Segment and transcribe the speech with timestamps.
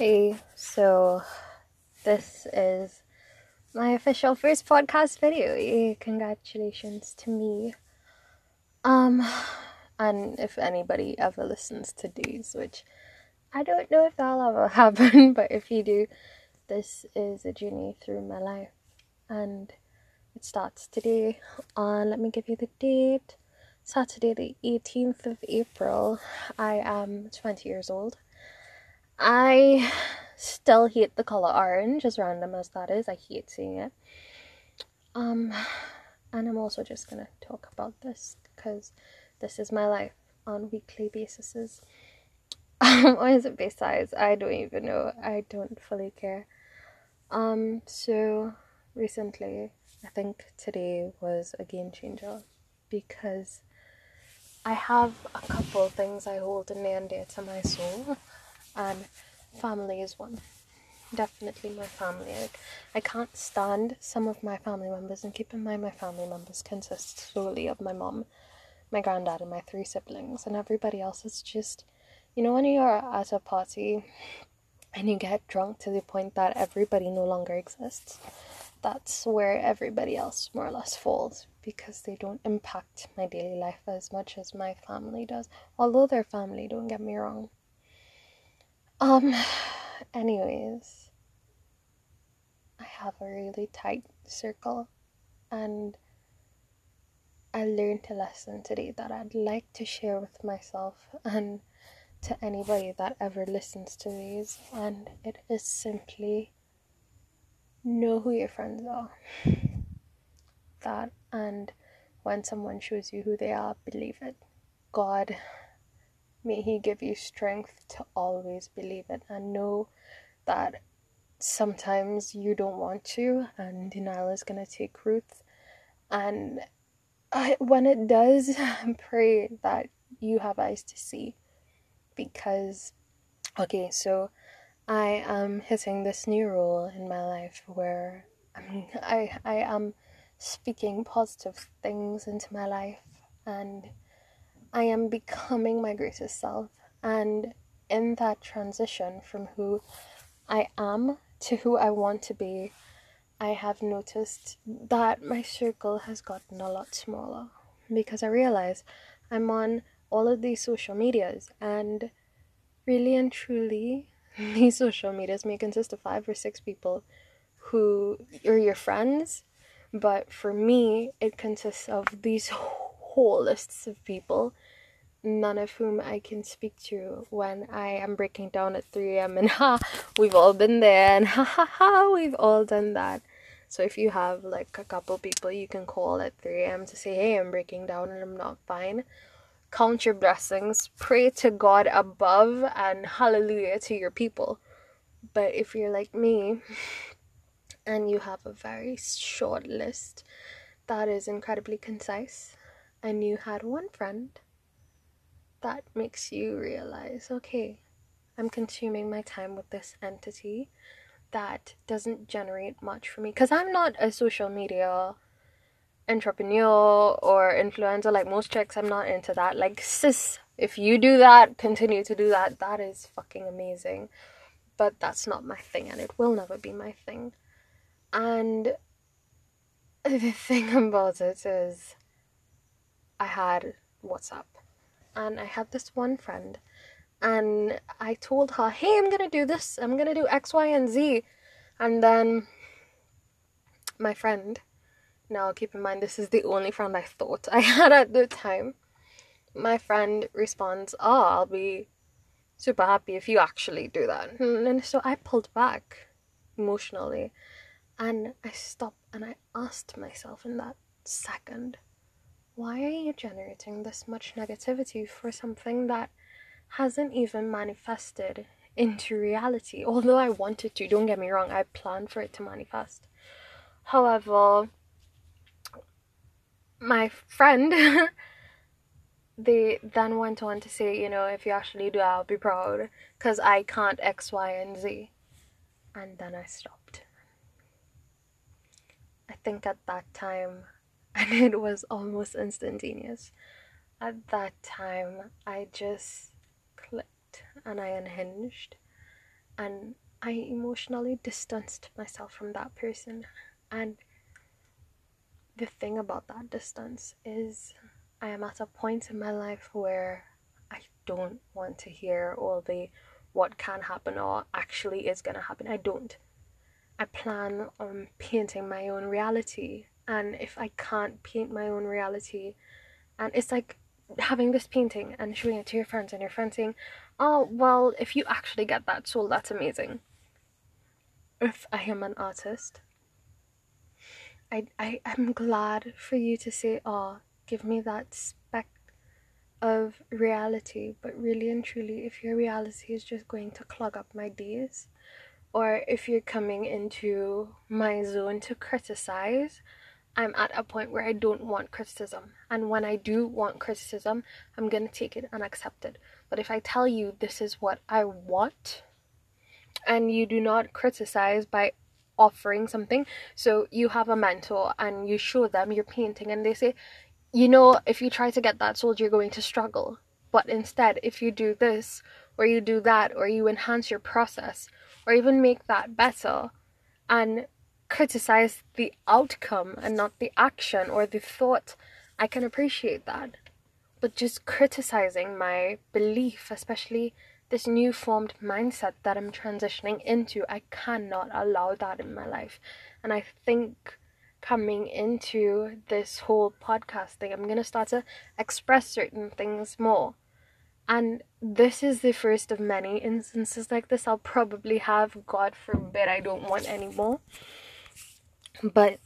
[0.00, 1.20] Hey, so
[2.04, 3.02] this is
[3.74, 5.94] my official first podcast video.
[6.00, 7.74] Congratulations to me.
[8.82, 9.22] Um,
[9.98, 12.82] and if anybody ever listens to these, which
[13.52, 16.06] I don't know if that'll ever happen, but if you do,
[16.66, 18.72] this is a journey through my life,
[19.28, 19.70] and
[20.34, 21.40] it starts today.
[21.76, 23.36] On let me give you the date.
[23.82, 26.18] Saturday, the 18th of April.
[26.58, 28.16] I am 20 years old.
[29.22, 29.92] I
[30.34, 33.06] still hate the color orange, as random as that is.
[33.06, 33.92] I hate seeing it.
[35.14, 35.52] Um,
[36.32, 38.92] and I'm also just gonna talk about this because
[39.40, 40.12] this is my life
[40.46, 41.82] on weekly basis.
[42.82, 44.14] Um, or is it besides?
[44.14, 45.12] I don't even know.
[45.22, 46.46] I don't fully care.
[47.30, 48.54] Um, so
[48.94, 52.40] recently, I think today was a game changer
[52.88, 53.60] because
[54.64, 58.16] I have a couple things I hold near and dear to my soul
[58.76, 59.04] and
[59.54, 60.40] family is one.
[61.14, 62.32] Definitely my family.
[62.40, 62.58] Like,
[62.94, 66.62] I can't stand some of my family members, and keep in mind my family members
[66.62, 68.26] consist solely of my mom,
[68.92, 71.84] my granddad, and my three siblings, and everybody else is just,
[72.36, 74.04] you know, when you're at a party
[74.94, 78.18] and you get drunk to the point that everybody no longer exists,
[78.82, 83.80] that's where everybody else more or less falls because they don't impact my daily life
[83.86, 85.48] as much as my family does.
[85.78, 87.50] Although they're family, don't get me wrong.
[89.00, 89.34] Um,
[90.14, 91.10] anyways,
[92.78, 94.88] I have a really tight circle,
[95.50, 95.96] and
[97.54, 101.60] I learned a lesson today that I'd like to share with myself and
[102.22, 106.52] to anybody that ever listens to these, and it is simply
[107.82, 109.10] know who your friends are.
[110.82, 111.70] That, and
[112.22, 114.36] when someone shows you who they are, believe it.
[114.92, 115.36] God
[116.44, 119.88] May He give you strength to always believe it and know
[120.46, 120.82] that
[121.38, 125.24] sometimes you don't want to, and denial is going to take root.
[126.10, 126.60] And
[127.32, 128.56] I, when it does,
[128.98, 129.86] pray that
[130.18, 131.36] you have eyes to see.
[132.16, 132.92] Because,
[133.58, 134.30] okay, so
[134.88, 138.26] I am hitting this new role in my life where
[138.56, 139.94] I, I am
[140.38, 142.98] speaking positive things into my life
[143.46, 143.84] and
[144.72, 146.68] I am becoming my greatest self.
[147.02, 147.54] And
[147.88, 149.82] in that transition from who
[150.48, 152.72] I am to who I want to be,
[153.40, 157.46] I have noticed that my circle has gotten a lot smaller
[157.92, 158.84] because I realize
[159.30, 162.10] I'm on all of these social medias and
[162.86, 164.06] really and truly
[164.38, 167.02] these social medias may consist of five or six people
[167.56, 169.44] who are your friends
[169.92, 172.50] but for me it consists of these
[173.20, 174.54] whole lists of people,
[175.22, 179.36] none of whom I can speak to when I am breaking down at 3 a.m.
[179.36, 179.78] and ha,
[180.18, 183.20] we've all been there and ha ha ha, we've all done that.
[183.68, 186.86] So if you have like a couple people you can call at 3 a.m.
[186.86, 189.04] to say, hey, I'm breaking down and I'm not fine.
[189.70, 194.58] Count your blessings, pray to God above, and hallelujah to your people.
[195.34, 196.62] But if you're like me
[197.86, 200.24] and you have a very short list
[200.86, 202.56] that is incredibly concise,
[203.02, 204.30] and you had one friend,
[205.62, 207.80] that makes you realize okay,
[208.38, 210.70] I'm consuming my time with this entity
[211.32, 213.30] that doesn't generate much for me.
[213.30, 215.14] Because I'm not a social media
[216.08, 219.56] entrepreneur or influencer like most chicks, I'm not into that.
[219.56, 222.58] Like, sis, if you do that, continue to do that.
[222.58, 224.08] That is fucking amazing.
[224.76, 227.34] But that's not my thing, and it will never be my thing.
[228.12, 228.74] And
[230.04, 231.94] the thing about it is,
[233.20, 234.46] I had WhatsApp
[235.14, 236.58] and I had this one friend
[237.20, 240.88] and I told her, hey, I'm gonna do this, I'm gonna do X, Y, and
[240.88, 241.22] Z.
[241.78, 242.46] And then
[243.98, 244.58] my friend,
[245.28, 248.26] now keep in mind, this is the only friend I thought I had at the
[248.26, 248.74] time.
[249.54, 251.88] My friend responds, oh, I'll be
[252.56, 254.40] super happy if you actually do that.
[254.40, 256.08] And so I pulled back
[256.56, 257.32] emotionally
[257.98, 261.76] and I stopped and I asked myself in that second,
[262.60, 266.10] why are you generating this much negativity for something that
[266.76, 268.44] hasn't even manifested
[268.76, 269.82] into reality?
[269.82, 273.08] Although I wanted to, don't get me wrong, I planned for it to manifest.
[273.84, 274.68] However,
[276.78, 277.72] my friend
[279.38, 282.90] they then went on to say, you know, if you actually do, I'll be proud
[283.18, 285.10] because I can't X, Y, and Z.
[285.94, 287.04] And then I stopped.
[289.30, 290.64] I think at that time
[291.14, 293.32] and it was almost instantaneous.
[294.00, 296.32] At that time, I just
[296.76, 298.76] clicked and I unhinged,
[299.58, 303.26] and I emotionally distanced myself from that person.
[303.70, 303.96] And
[305.56, 307.74] the thing about that distance is,
[308.22, 310.24] I am at a point in my life where
[310.70, 312.88] I don't want to hear all the
[313.32, 315.68] what can happen or actually is going to happen.
[315.68, 316.16] I don't.
[316.98, 319.86] I plan on painting my own reality.
[320.10, 322.54] And if I can't paint my own reality,
[323.16, 323.78] and it's like
[324.18, 326.74] having this painting and showing it to your friends, and your friends saying,
[327.20, 330.00] Oh, well, if you actually get that soul, that's amazing.
[331.40, 332.80] If I am an artist,
[334.50, 338.66] I, I am glad for you to say, Oh, give me that speck
[339.62, 340.94] of reality.
[341.02, 344.88] But really and truly, if your reality is just going to clog up my days,
[345.52, 349.62] or if you're coming into my zone to criticize,
[350.16, 352.32] I'm at a point where I don't want criticism.
[352.50, 354.24] And when I do want criticism,
[354.58, 355.98] I'm going to take it and accept it.
[356.28, 358.82] But if I tell you this is what I want,
[359.86, 361.72] and you do not criticize by
[362.18, 366.54] offering something, so you have a mentor and you show them your painting, and they
[366.54, 366.74] say,
[367.32, 369.98] you know, if you try to get that sold, you're going to struggle.
[370.32, 372.02] But instead, if you do this,
[372.36, 374.68] or you do that, or you enhance your process,
[375.06, 376.50] or even make that better,
[377.08, 377.46] and
[377.90, 381.76] criticize the outcome and not the action or the thought,
[382.18, 383.36] I can appreciate that.
[384.00, 387.12] But just criticizing my belief, especially
[387.50, 392.60] this new formed mindset that I'm transitioning into, I cannot allow that in my life.
[393.02, 393.98] And I think
[394.40, 398.04] coming into this whole podcast thing, I'm going to start to
[398.38, 400.14] express certain things more.
[400.88, 405.26] And this is the first of many instances like this I'll probably have.
[405.26, 407.20] God forbid I don't want any more.
[408.62, 408.98] But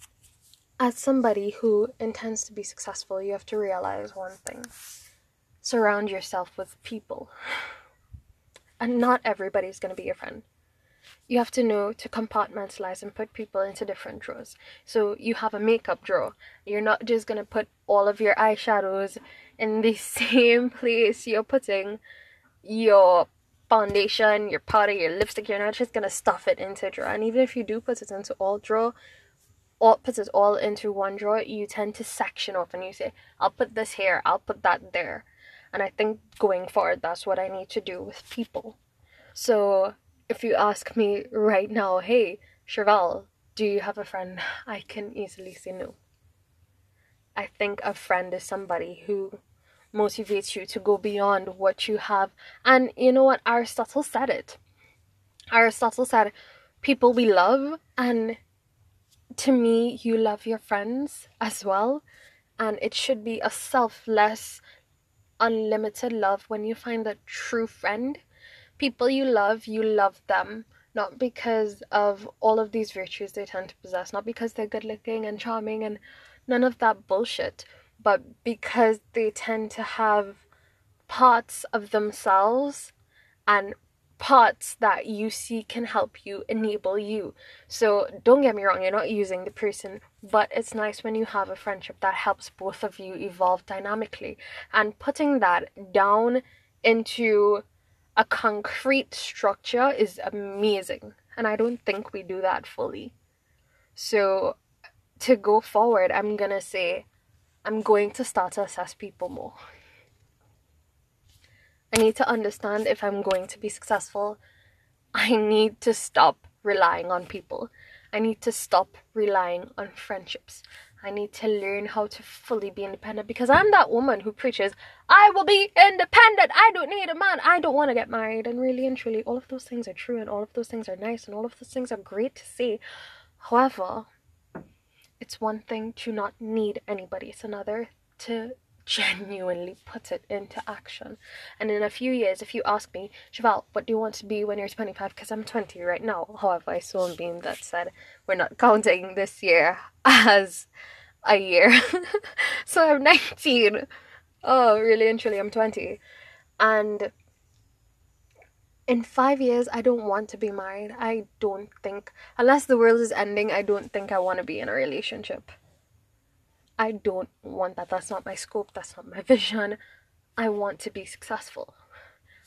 [0.80, 4.64] as somebody who intends to be successful, you have to realize one thing
[5.64, 7.30] surround yourself with people.
[8.78, 10.42] And not everybody's going to be your friend.
[11.26, 14.56] You have to know to compartmentalize and put people into different drawers.
[14.84, 16.34] So you have a makeup drawer.
[16.66, 19.16] You're not just going to put all of your eyeshadows
[19.58, 21.98] in the same place you're putting
[22.62, 23.28] your
[23.70, 25.48] foundation, your powder, your lipstick.
[25.48, 27.08] You're not just going to stuff it into a drawer.
[27.08, 28.92] And even if you do put it into all drawer,
[29.78, 33.12] all puts it all into one drawer, you tend to section off and you say,
[33.40, 35.24] I'll put this here, I'll put that there.
[35.72, 38.78] And I think going forward, that's what I need to do with people.
[39.32, 39.94] So
[40.28, 43.24] if you ask me right now, hey, Chevelle,
[43.54, 44.38] do you have a friend?
[44.66, 45.94] I can easily say no.
[47.36, 49.38] I think a friend is somebody who
[49.92, 52.30] motivates you to go beyond what you have.
[52.64, 53.40] And you know what?
[53.46, 54.58] Aristotle said it.
[55.52, 56.32] Aristotle said,
[56.80, 58.36] people we love and
[59.38, 62.02] to me, you love your friends as well,
[62.58, 64.60] and it should be a selfless,
[65.40, 68.18] unlimited love when you find a true friend.
[68.78, 70.64] People you love, you love them
[70.94, 74.84] not because of all of these virtues they tend to possess, not because they're good
[74.84, 75.98] looking and charming and
[76.46, 77.64] none of that bullshit,
[78.00, 80.36] but because they tend to have
[81.08, 82.92] parts of themselves
[83.46, 83.74] and
[84.18, 87.34] parts that you see can help you enable you.
[87.68, 91.24] So don't get me wrong, you're not using the person, but it's nice when you
[91.26, 94.38] have a friendship that helps both of you evolve dynamically.
[94.72, 96.42] And putting that down
[96.82, 97.62] into
[98.16, 101.14] a concrete structure is amazing.
[101.36, 103.12] And I don't think we do that fully.
[103.94, 104.56] So
[105.20, 107.06] to go forward, I'm gonna say
[107.64, 109.54] I'm going to start to assess people more.
[111.94, 114.36] I need to understand if I'm going to be successful.
[115.14, 117.68] I need to stop relying on people.
[118.12, 120.64] I need to stop relying on friendships.
[121.04, 124.72] I need to learn how to fully be independent because I'm that woman who preaches,
[125.08, 126.50] I will be independent.
[126.52, 127.38] I don't need a man.
[127.44, 128.48] I don't want to get married.
[128.48, 130.88] And really and truly, all of those things are true and all of those things
[130.88, 132.80] are nice and all of those things are great to see.
[133.38, 134.06] However,
[135.20, 138.52] it's one thing to not need anybody, it's another to
[138.86, 141.16] genuinely put it into action.
[141.58, 144.26] And in a few years, if you ask me, Chevelle, what do you want to
[144.26, 145.14] be when you're 25?
[145.14, 146.36] Because I'm 20 right now.
[146.40, 147.90] However, I saw a meme that said
[148.26, 150.66] we're not counting this year as
[151.24, 151.80] a year.
[152.64, 153.86] so I'm 19.
[154.42, 155.98] Oh, really and truly, I'm 20.
[156.60, 157.10] And
[158.86, 160.94] in five years, I don't want to be married.
[160.98, 164.60] I don't think, unless the world is ending, I don't think I want to be
[164.60, 165.50] in a relationship.
[166.78, 167.88] I don't want that.
[167.88, 168.70] That's not my scope.
[168.74, 169.78] That's not my vision.
[170.36, 171.74] I want to be successful.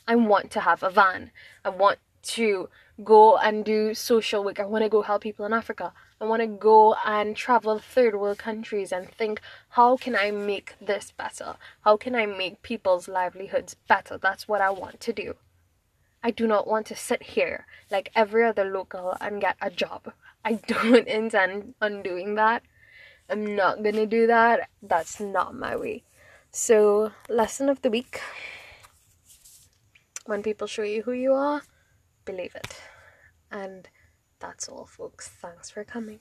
[0.07, 1.31] I want to have a van.
[1.63, 2.69] I want to
[3.03, 4.59] go and do social work.
[4.59, 5.93] I want to go help people in Africa.
[6.19, 10.75] I want to go and travel third world countries and think, how can I make
[10.81, 11.55] this better?
[11.81, 14.17] How can I make people's livelihoods better?
[14.17, 15.35] That's what I want to do.
[16.23, 20.11] I do not want to sit here like every other local and get a job.
[20.43, 22.63] I don't intend on doing that.
[23.29, 24.69] I'm not gonna do that.
[24.81, 26.03] That's not my way.
[26.51, 28.21] So, lesson of the week
[30.25, 31.61] when people show you who you are,
[32.25, 32.81] believe it.
[33.51, 33.89] And
[34.39, 35.27] that's all, folks.
[35.27, 36.19] Thanks for coming.